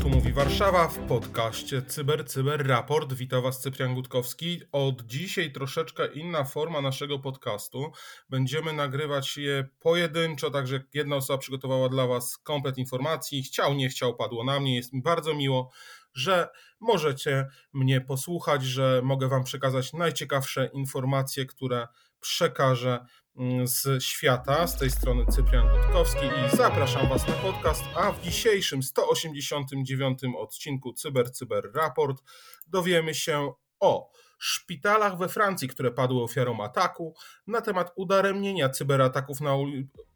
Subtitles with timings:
[0.00, 3.12] Tu mówi Warszawa w podcaście Cyber Cyber Raport.
[3.12, 4.60] Witam Was Cyprian Gutkowski.
[4.72, 7.92] Od dzisiaj troszeczkę inna forma naszego podcastu.
[8.30, 13.42] Będziemy nagrywać je pojedynczo, także jedna osoba przygotowała dla Was komplet informacji.
[13.42, 14.76] Chciał, nie chciał, padło na mnie.
[14.76, 15.70] Jest mi bardzo miło,
[16.14, 16.48] że
[16.80, 21.88] możecie mnie posłuchać, że mogę Wam przekazać najciekawsze informacje, które
[22.20, 23.06] przekażę
[23.64, 24.66] z świata.
[24.66, 27.84] Z tej strony Cyprian Gutkowski i zapraszam Was na podcast.
[27.96, 32.22] A w dzisiejszym 189 odcinku Cyber Cyber Raport
[32.66, 37.14] dowiemy się o szpitalach we Francji, które padły ofiarą ataku,
[37.46, 39.56] na temat udaremnienia cyberataków na,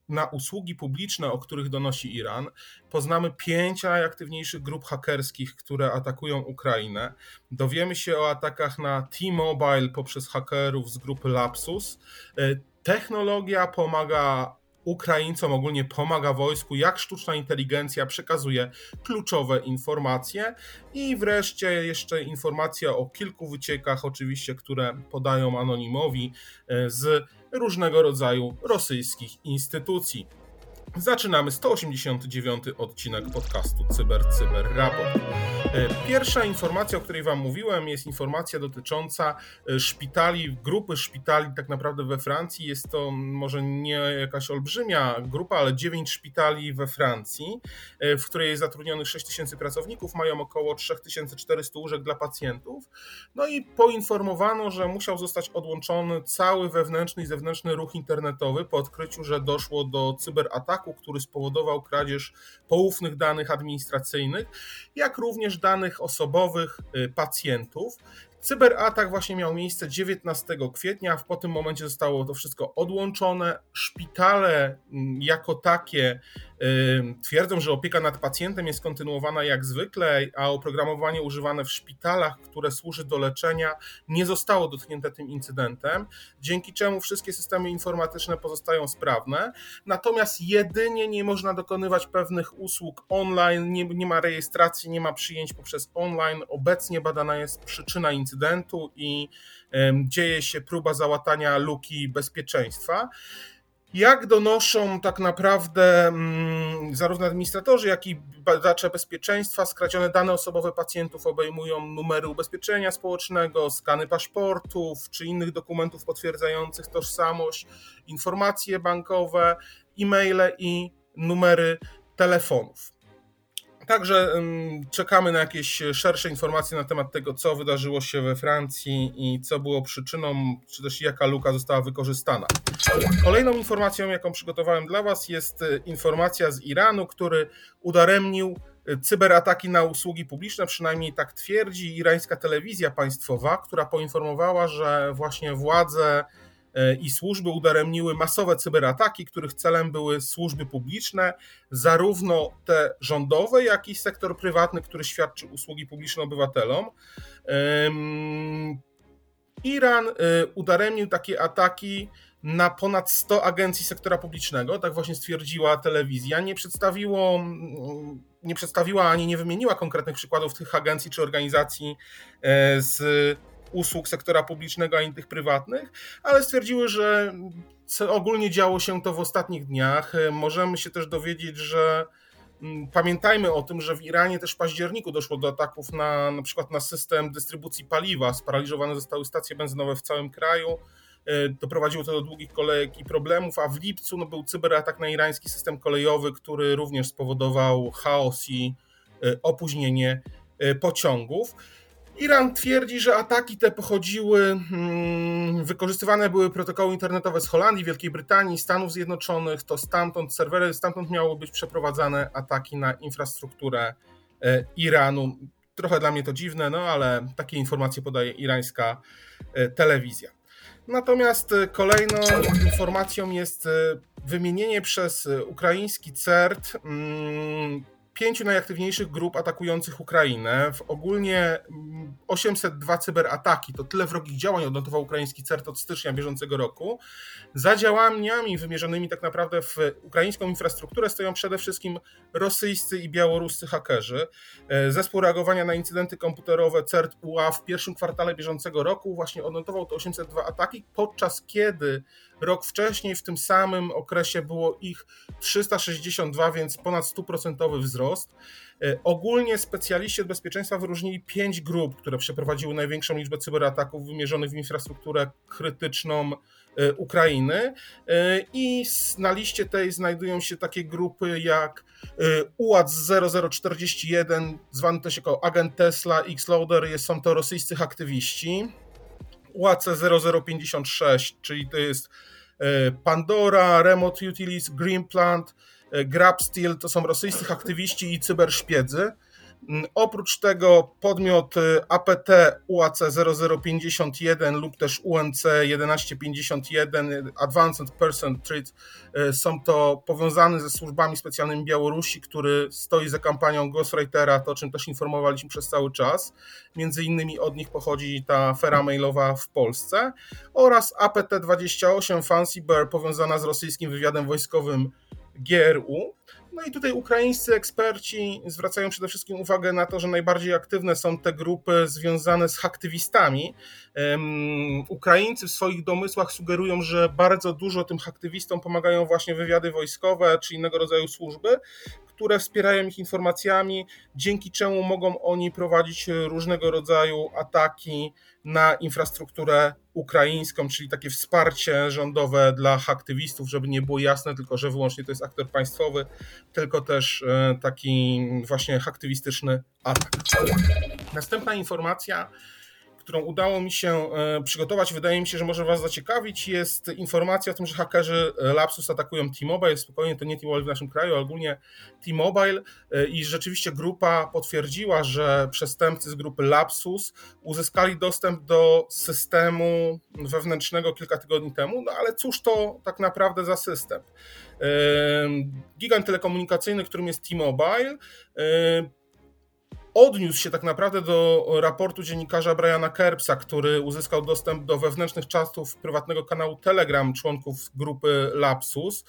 [0.09, 2.47] na usługi publiczne, o których donosi Iran.
[2.91, 7.13] Poznamy pięć najaktywniejszych grup hakerskich, które atakują Ukrainę.
[7.51, 11.99] Dowiemy się o atakach na T-Mobile poprzez hakerów z grupy Lapsus.
[12.83, 14.57] Technologia pomaga
[14.89, 18.71] Ukraińcom, ogólnie pomaga wojsku, jak sztuczna inteligencja przekazuje
[19.05, 20.55] kluczowe informacje.
[20.95, 26.33] I wreszcie jeszcze informacja o kilku wyciekach, oczywiście, które podają anonimowi
[26.87, 30.27] z różnego rodzaju rosyjskich instytucji.
[30.99, 35.19] Zaczynamy 189 odcinek podcastu Cyber Cyber Raport.
[36.07, 39.37] Pierwsza informacja, o której Wam mówiłem, jest informacja dotycząca
[39.79, 42.67] szpitali, grupy szpitali tak naprawdę we Francji.
[42.67, 47.61] Jest to może nie jakaś olbrzymia grupa, ale 9 szpitali we Francji,
[48.01, 52.85] w której jest zatrudnionych 6 tysięcy pracowników, mają około 3400 łóżek dla pacjentów.
[53.35, 59.25] No i poinformowano, że musiał zostać odłączony cały wewnętrzny i zewnętrzny ruch internetowy po odkryciu,
[59.25, 62.33] że doszło do cyberataku, który spowodował kradzież
[62.69, 64.47] poufnych danych administracyjnych,
[64.97, 66.81] jak również danych osobowych
[67.15, 67.97] pacjentów.
[68.41, 73.59] Cyberatak właśnie miał miejsce 19 kwietnia, po tym momencie zostało to wszystko odłączone.
[73.73, 74.79] Szpitale
[75.21, 76.21] jako takie
[77.23, 82.71] twierdzą, że opieka nad pacjentem jest kontynuowana jak zwykle, a oprogramowanie używane w szpitalach, które
[82.71, 83.75] służy do leczenia,
[84.09, 86.07] nie zostało dotknięte tym incydentem,
[86.41, 89.53] dzięki czemu wszystkie systemy informatyczne pozostają sprawne.
[89.87, 95.53] Natomiast jedynie nie można dokonywać pewnych usług online, nie, nie ma rejestracji, nie ma przyjęć
[95.53, 96.43] poprzez online.
[96.49, 98.28] Obecnie badana jest przyczyna incydentu
[98.97, 99.29] i
[100.05, 103.09] dzieje się próba załatania luki bezpieczeństwa.
[103.95, 111.27] Jak donoszą tak naprawdę mm, zarówno administratorzy, jak i badacze bezpieczeństwa, skradzione dane osobowe pacjentów
[111.27, 117.67] obejmują numery ubezpieczenia społecznego, skany paszportów czy innych dokumentów potwierdzających tożsamość,
[118.07, 119.57] informacje bankowe,
[120.01, 121.79] e-maile i numery
[122.17, 122.93] telefonów.
[123.89, 124.43] Także
[124.93, 129.61] czekamy na jakieś szersze informacje na temat tego, co wydarzyło się we Francji i co
[129.61, 132.47] było przyczyną, czy też jaka luka została wykorzystana.
[133.25, 137.49] Kolejną informacją, jaką przygotowałem dla Was, jest informacja z Iranu, który
[137.81, 138.57] udaremnił
[139.03, 146.25] cyberataki na usługi publiczne, przynajmniej tak twierdzi irańska telewizja państwowa, która poinformowała, że właśnie władze
[147.01, 151.33] i służby udaremniły masowe cyberataki, których celem były służby publiczne,
[151.71, 156.91] zarówno te rządowe, jak i sektor prywatny, który świadczy usługi publiczne obywatelom.
[159.65, 160.07] Iran
[160.55, 162.09] udaremnił takie ataki
[162.43, 166.41] na ponad 100 agencji sektora publicznego, tak właśnie stwierdziła telewizja.
[166.41, 167.45] Nie przedstawiło,
[168.43, 171.97] nie przedstawiła ani nie wymieniła konkretnych przykładów tych agencji czy organizacji
[172.79, 172.99] z
[173.73, 175.93] usług sektora publicznego, ani tych prywatnych,
[176.23, 177.35] ale stwierdziły, że
[178.09, 180.13] ogólnie działo się to w ostatnich dniach.
[180.33, 182.07] Możemy się też dowiedzieć, że
[182.93, 186.71] pamiętajmy o tym, że w Iranie też w październiku doszło do ataków na na przykład
[186.71, 188.35] na system dystrybucji paliwa.
[188.35, 190.79] Sparaliżowane zostały stacje benzynowe w całym kraju.
[191.61, 195.49] Doprowadziło to do długich kolejek i problemów, a w lipcu no, był cyberatak na irański
[195.49, 198.75] system kolejowy, który również spowodował chaos i
[199.43, 200.23] opóźnienie
[200.81, 201.55] pociągów.
[202.21, 204.61] Iran twierdzi, że ataki te pochodziły,
[205.63, 211.39] wykorzystywane były protokoły internetowe z Holandii, Wielkiej Brytanii, Stanów Zjednoczonych, to stamtąd serwery, stamtąd miały
[211.39, 213.95] być przeprowadzane ataki na infrastrukturę
[214.77, 215.37] Iranu.
[215.75, 219.01] Trochę dla mnie to dziwne, no ale takie informacje podaje irańska
[219.77, 220.31] telewizja.
[220.89, 222.19] Natomiast kolejną
[222.65, 223.69] informacją jest
[224.27, 226.73] wymienienie przez ukraiński CERT
[228.19, 230.73] pięciu najaktywniejszych grup atakujących Ukrainę.
[230.89, 231.59] Ogólnie
[232.29, 233.73] 802 cyberataki.
[233.73, 236.99] To tyle wrogich działań odnotował ukraiński CERT od stycznia bieżącego roku.
[237.55, 241.99] Za działaniami wymierzonymi tak naprawdę w ukraińską infrastrukturę stoją przede wszystkim
[242.33, 244.27] rosyjscy i białoruscy hakerzy.
[244.69, 249.87] E, zespół reagowania na incydenty komputerowe CERT UA w pierwszym kwartale bieżącego roku właśnie odnotował
[249.87, 252.03] te 802 ataki, podczas kiedy
[252.41, 255.07] rok wcześniej w tym samym okresie było ich
[255.41, 258.08] 362, więc ponad 100% wzrost.
[258.83, 264.55] E, ogólnie specjaliści od bezpieczeństwa wyróżnili pięć grup, które przeprowadziły największą liczbę cyberataków wymierzonych w
[264.55, 266.33] infrastrukturę krytyczną
[266.77, 267.75] e, Ukrainy.
[268.09, 268.85] E, I
[269.19, 271.85] na liście tej znajdują się takie grupy jak
[272.57, 273.11] UAC
[273.51, 278.73] 0041, zwany też jako agent Tesla, Xloader, są to rosyjscy aktywiści.
[279.53, 279.89] UAC
[280.47, 282.09] 0056, czyli to jest
[283.05, 285.55] Pandora, Remote Utilities, Greenplant,
[285.91, 289.13] E, Grabsteel to są rosyjscy aktywiści i cyberszpiedzy.
[289.69, 291.55] Mm, oprócz tego podmiot
[291.89, 292.31] APT
[292.67, 293.03] UAC
[293.63, 298.75] 0051 lub też UNC 1151 Advanced Person Treat
[299.15, 304.55] e, są to powiązane ze służbami specjalnymi Białorusi, który stoi za kampanią Ghostwritera, to o
[304.55, 306.33] czym też informowaliśmy przez cały czas.
[306.77, 310.13] Między innymi od nich pochodzi ta afera mailowa w Polsce
[310.55, 314.91] oraz APT 28 Fancy Bear powiązana z rosyjskim wywiadem wojskowym
[315.39, 316.15] GRU.
[316.53, 321.19] No i tutaj ukraińscy eksperci zwracają przede wszystkim uwagę na to, że najbardziej aktywne są
[321.19, 323.55] te grupy związane z aktywistami.
[323.97, 330.39] Um, Ukraińcy w swoich domysłach sugerują, że bardzo dużo tym aktywistom pomagają właśnie wywiady wojskowe
[330.43, 331.57] czy innego rodzaju służby,
[332.19, 333.87] które wspierają ich informacjami,
[334.17, 338.13] dzięki czemu mogą oni prowadzić różnego rodzaju ataki
[338.45, 344.71] na infrastrukturę ukraińską, czyli takie wsparcie rządowe dla aktywistów, żeby nie było jasne tylko, że
[344.71, 346.07] wyłącznie to jest aktor państwowy,
[346.53, 350.11] tylko też e, taki właśnie aktywistyczny atak.
[351.15, 352.31] Następna informacja
[353.09, 357.53] którą udało mi się e, przygotować, wydaje mi się, że może Was zaciekawić, jest informacja
[357.53, 359.77] o tym, że hakerzy Lapsus atakują T-Mobile.
[359.77, 361.61] Spokojnie, to nie T-Mobile w naszym kraju, ale ogólnie
[362.05, 370.01] T-Mobile e, i rzeczywiście grupa potwierdziła, że przestępcy z grupy Lapsus uzyskali dostęp do systemu
[370.19, 374.03] wewnętrznego kilka tygodni temu, no ale cóż to tak naprawdę za system?
[374.61, 374.67] E,
[375.79, 377.97] gigant telekomunikacyjny, którym jest T-Mobile,
[379.95, 385.77] odniósł się tak naprawdę do raportu dziennikarza Briana Kerbsa, który uzyskał dostęp do wewnętrznych czatów
[385.77, 389.05] prywatnego kanału Telegram członków grupy Lapsus.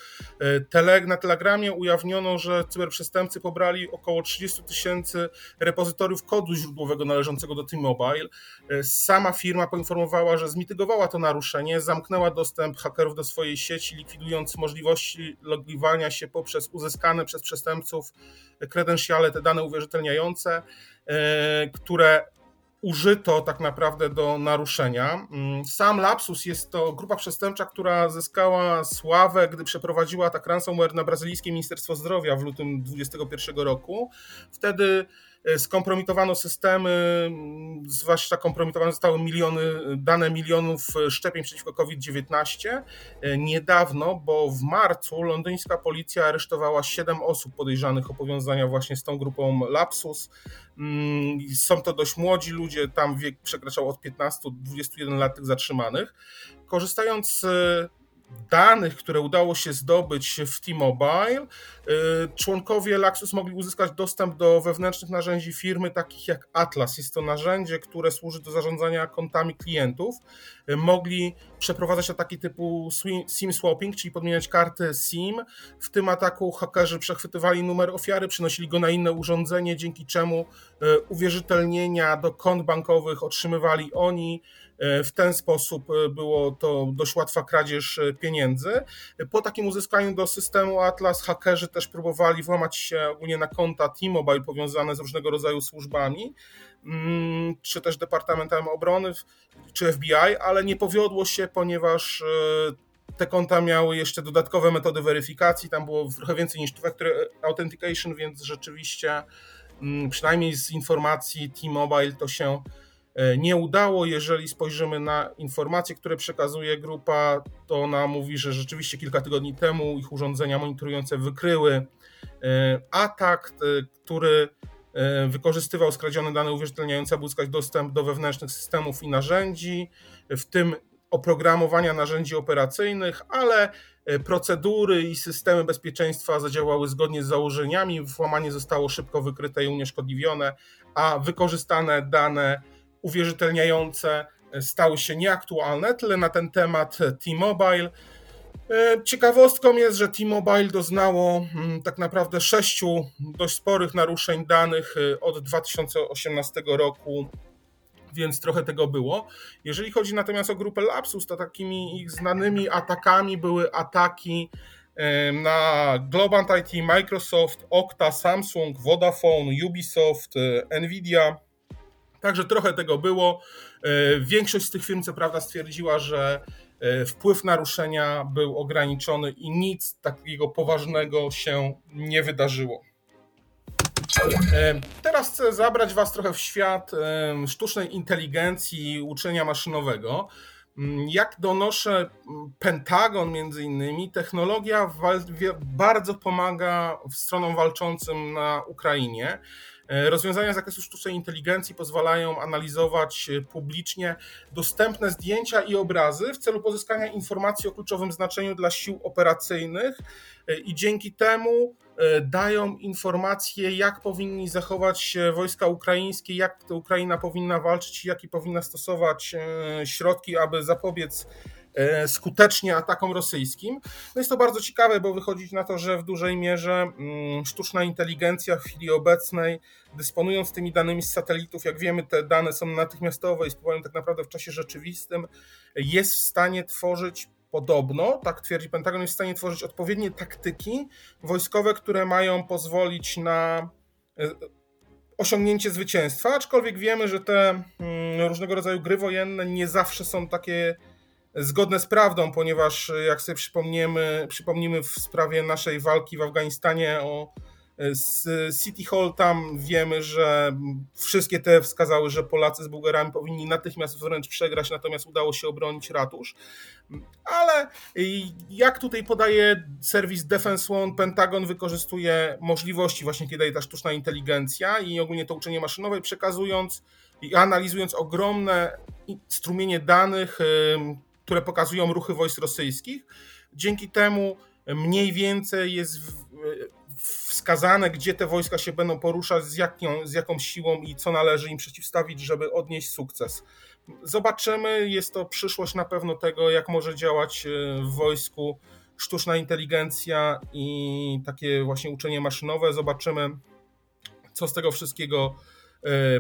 [1.08, 5.30] Na Telegramie ujawniono, że cyberprzestępcy pobrali około 30 tysięcy
[5.60, 8.30] repozytoriów kodu źródłowego należącego do T-Mobile.
[8.84, 15.38] Sama firma poinformowała, że zmitygowała to naruszenie, zamknęła dostęp hakerów do swojej sieci, likwidując możliwości
[15.42, 18.14] logowania się poprzez uzyskane przez przestępców
[18.70, 20.62] kredensiale, te dane uwierzytelniające.
[21.08, 22.26] E, które
[22.82, 25.28] użyto tak naprawdę do naruszenia.
[25.32, 31.04] Mm, sam Lapsus jest to grupa przestępcza, która zyskała sławę, gdy przeprowadziła atak ransomware na
[31.04, 34.12] brazylijskie Ministerstwo Zdrowia w lutym 2021 roku.
[34.52, 35.06] Wtedy
[35.58, 37.32] skompromitowano systemy,
[37.88, 39.62] zwłaszcza kompromitowane zostały miliony,
[39.98, 42.82] dane milionów szczepień przeciwko COVID-19.
[43.22, 49.04] E, niedawno, bo w marcu londyńska policja aresztowała 7 osób podejrzanych o powiązania właśnie z
[49.04, 50.30] tą grupą Lapsus.
[50.78, 55.46] Mm, są to dość młodzi ludzie, tam wiek przekraczał od 15 do 21 lat tych
[55.46, 56.14] zatrzymanych.
[56.68, 57.46] Korzystając z
[58.50, 61.48] danych, które udało się zdobyć w T-Mobile, y,
[62.36, 66.98] członkowie Laxus mogli uzyskać dostęp do wewnętrznych narzędzi firmy, takich jak Atlas.
[66.98, 70.16] Jest to narzędzie, które służy do zarządzania kontami klientów.
[70.70, 72.90] Y, mogli przeprowadzać ataki typu
[73.28, 75.36] SIM swapping, czyli podmieniać karty SIM.
[75.80, 80.46] W tym ataku hakerzy przechwytywali numer ofiary, przenosili go na inne urządzenie, dzięki czemu
[80.82, 84.42] y, uwierzytelnienia do kont bankowych otrzymywali oni.
[84.80, 88.82] E, w ten sposób e, było to dość łatwa kradzież e, pieniędzy.
[89.32, 94.42] Po takim uzyskaniu do systemu Atlas hakerzy też próbowali włamać się ogólnie na konta T-Mobile
[94.42, 96.34] powiązane z różnego rodzaju służbami,
[96.86, 99.12] mm, czy też Departamentem Obrony,
[99.74, 102.24] czy FBI, ale nie powiodło się, ponieważ
[103.18, 107.08] te konta miały jeszcze dodatkowe metody weryfikacji, tam było trochę więcej niż two-factor
[107.42, 109.24] authentication, więc rzeczywiście
[109.82, 112.62] mm, przynajmniej z informacji T-Mobile to się
[113.38, 114.06] nie udało.
[114.06, 119.98] Jeżeli spojrzymy na informacje, które przekazuje grupa, to ona mówi, że rzeczywiście kilka tygodni temu
[119.98, 121.86] ich urządzenia monitorujące wykryły
[122.44, 124.50] e, atak, e, który
[125.28, 129.90] wykorzystywał skradzione dane uwierzytelniające, aby uzyskać dostęp do wewnętrznych systemów i narzędzi,
[130.30, 130.76] w tym
[131.12, 133.72] oprogramowania narzędzi operacyjnych, ale
[134.26, 140.54] procedury i systemy bezpieczeństwa zadziałały zgodnie z założeniami, włamanie zostało szybko wykryte i unieszkodliwione,
[140.96, 142.62] a wykorzystane dane
[143.02, 144.26] uwierzytelniające
[144.62, 145.94] stały się nieaktualne.
[145.94, 147.90] Tyle na ten temat T-Mobile.
[148.70, 155.20] E, ciekawostką jest, że T-Mobile doznało mm, tak naprawdę sześciu dość sporych naruszeń danych e,
[155.20, 157.28] od 2018 roku,
[158.14, 159.28] więc trochę tego było.
[159.64, 164.50] Jeżeli chodzi natomiast o grupę Lapsus, to takimi ich znanymi atakami były ataki
[164.96, 170.34] e, na Globant IT, Microsoft, Okta, Samsung, Vodafone, Ubisoft,
[170.82, 171.49] Nvidia.
[172.22, 173.42] Także trochę tego było.
[174.22, 176.42] Większość z tych firm, co prawda, stwierdziła, że
[176.80, 182.82] E, wpływ naruszenia był ograniczony i nic takiego poważnego się nie wydarzyło.
[184.54, 190.28] E, teraz chcę zabrać Was trochę w świat e, sztucznej inteligencji i uczenia maszynowego.
[190.78, 194.92] Mm, jak donoszę mm, Pentagon między innymi, technologia
[195.62, 199.40] bardzo pomaga stronom walczącym na Ukrainie.
[199.90, 204.16] E, rozwiązania z zakresu sztucznej inteligencji pozwalają analizować e, publicznie
[204.52, 209.98] dostępne zdjęcia i obrazy w celu pozyskania informacji o kluczowym znaczeniu dla sił operacyjnych
[210.48, 211.76] e, i dzięki temu
[212.22, 219.36] dają informacje, jak powinni zachować się wojska ukraińskie, jak Ukraina powinna walczyć, jakie powinna stosować
[219.86, 221.28] środki, aby zapobiec
[222.08, 223.80] skutecznie atakom rosyjskim.
[224.16, 227.84] No jest to bardzo ciekawe, bo wychodzi na to, że w dużej mierze mm, sztuczna
[227.84, 229.60] inteligencja w chwili obecnej,
[229.98, 234.24] dysponując tymi danymi z satelitów, jak wiemy, te dane są natychmiastowe i spływają tak naprawdę
[234.24, 235.28] w czasie rzeczywistym,
[235.76, 240.88] jest w stanie tworzyć podobno, tak twierdzi Pentagon, jest w stanie tworzyć odpowiednie taktyki
[241.24, 243.70] wojskowe, które mają pozwolić na
[244.20, 244.30] e,
[245.18, 250.76] osiągnięcie zwycięstwa, aczkolwiek wiemy, że te mm, różnego rodzaju gry wojenne nie zawsze są takie
[251.40, 257.34] zgodne z prawdą, ponieważ jak sobie przypomniemy, przypomnimy w sprawie naszej walki w Afganistanie o
[257.92, 258.26] z
[258.64, 260.58] City Hall tam wiemy, że
[260.96, 265.90] wszystkie te wskazały, że Polacy z Bułgarami powinni natychmiast wręcz przegrać, natomiast udało się obronić
[265.90, 266.36] ratusz.
[267.26, 267.68] Ale
[268.50, 274.80] jak tutaj podaje serwis Defense One, Pentagon wykorzystuje możliwości właśnie, kiedy daje ta sztuczna inteligencja
[274.80, 276.84] i ogólnie to uczenie maszynowe, przekazując
[277.22, 278.78] i analizując ogromne
[279.28, 280.40] strumienie danych,
[281.30, 283.06] które pokazują ruchy wojsk rosyjskich.
[283.54, 286.00] Dzięki temu mniej więcej jest
[286.98, 291.50] wskazane, gdzie te wojska się będą poruszać, z, jaką, z jaką siłą i co należy
[291.50, 293.44] im przeciwstawić, żeby odnieść sukces.
[294.04, 297.50] Zobaczymy, jest to przyszłość na pewno tego, jak może działać e,
[297.82, 298.60] w wojsku
[298.98, 302.74] sztuczna inteligencja i takie właśnie uczenie maszynowe.
[302.74, 303.30] Zobaczymy,
[304.34, 305.36] co z tego wszystkiego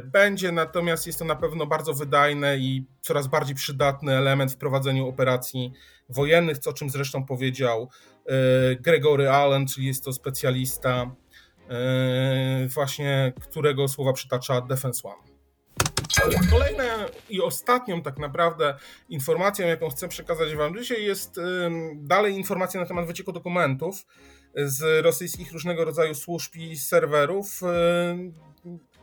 [0.04, 5.08] będzie, natomiast jest to na pewno bardzo wydajne i coraz bardziej przydatny element w prowadzeniu
[5.08, 5.74] operacji
[6.10, 7.90] wojennych, co o czym zresztą powiedział
[8.26, 11.16] e, Gregory Allen, czyli jest to specjalista
[11.70, 15.30] e, właśnie, którego słowa przytacza Defense One.
[16.52, 16.84] Kolejną
[17.30, 18.78] i ostatnią tak naprawdę
[19.10, 21.40] informacją, jaką chcę przekazać Wam dzisiaj jest
[21.96, 24.06] dalej informacja na temat wycieku dokumentów
[24.56, 27.62] z rosyjskich różnego rodzaju służb i serwerów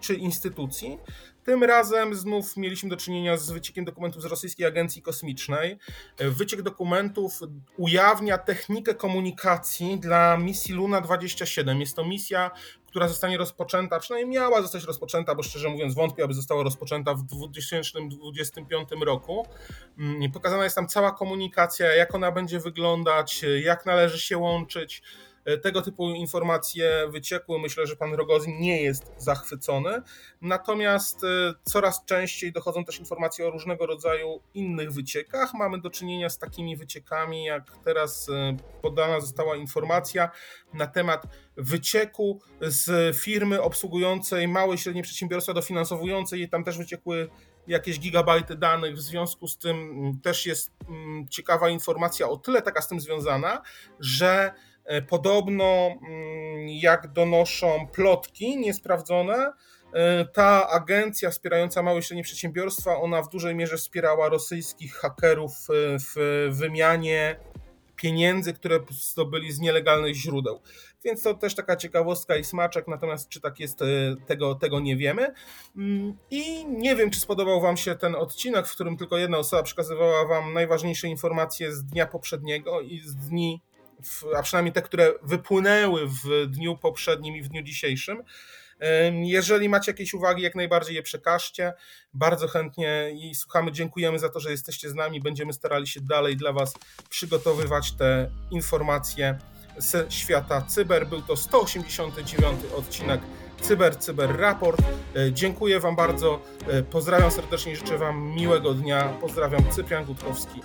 [0.00, 0.98] czy instytucji.
[1.44, 5.78] Tym razem znów mieliśmy do czynienia z wyciekiem dokumentów z rosyjskiej agencji kosmicznej.
[6.18, 7.40] Wyciek dokumentów
[7.76, 11.80] ujawnia technikę komunikacji dla misji Luna 27.
[11.80, 12.50] Jest to misja,
[12.86, 17.22] która zostanie rozpoczęta, przynajmniej miała zostać rozpoczęta, bo szczerze mówiąc wątpię, aby została rozpoczęta w
[17.22, 19.46] 2025 roku.
[19.98, 25.02] Mm, pokazana jest tam cała komunikacja, jak ona będzie wyglądać, jak należy się łączyć.
[25.46, 27.58] E, tego typu informacje wyciekły.
[27.58, 30.02] Myślę, że pan Rogozin nie jest zachwycony.
[30.40, 35.54] Natomiast e, coraz częściej dochodzą też informacje o różnego rodzaju innych wyciekach.
[35.54, 40.30] Mamy do czynienia z takimi wyciekami, jak teraz e, podana została informacja
[40.74, 41.22] na temat
[41.56, 46.48] wycieku z firmy obsługującej małe i średnie przedsiębiorstwa, dofinansowującej je.
[46.48, 47.28] Tam też wyciekły
[47.66, 48.94] jakieś gigabajty danych.
[48.94, 53.62] W związku z tym też jest mm, ciekawa informacja o tyle taka z tym związana,
[54.00, 54.52] że
[55.08, 59.52] podobno, mm, jak donoszą plotki niesprawdzone,
[59.92, 65.52] e, ta agencja wspierająca małe i średnie przedsiębiorstwa, ona w dużej mierze wspierała rosyjskich hakerów
[65.52, 67.36] e, w wymianie
[67.96, 70.60] pieniędzy, które zdobyli z nielegalnych źródeł.
[71.04, 73.78] Więc to też taka ciekawostka i smaczek, natomiast czy tak jest,
[74.26, 75.32] tego, tego nie wiemy.
[75.76, 79.62] Mm, I nie wiem, czy spodobał Wam się ten odcinek, w którym tylko jedna osoba
[79.62, 83.60] przekazywała Wam najważniejsze informacje z dnia poprzedniego i z dni
[84.36, 88.22] a przynajmniej te, które wypłynęły w dniu poprzednim i w dniu dzisiejszym.
[89.24, 91.72] Jeżeli macie jakieś uwagi, jak najbardziej je przekażcie.
[92.14, 93.72] Bardzo chętnie i słuchamy.
[93.72, 95.20] Dziękujemy za to, że jesteście z nami.
[95.20, 96.74] Będziemy starali się dalej dla Was
[97.08, 99.38] przygotowywać te informacje
[99.78, 101.06] ze świata cyber.
[101.06, 103.20] Był to 189 odcinek
[103.60, 104.82] Cyber Cyber Raport.
[105.32, 106.42] Dziękuję Wam bardzo.
[106.90, 109.18] Pozdrawiam serdecznie, życzę Wam miłego dnia.
[109.20, 110.60] Pozdrawiam Cyprian Gutkowski.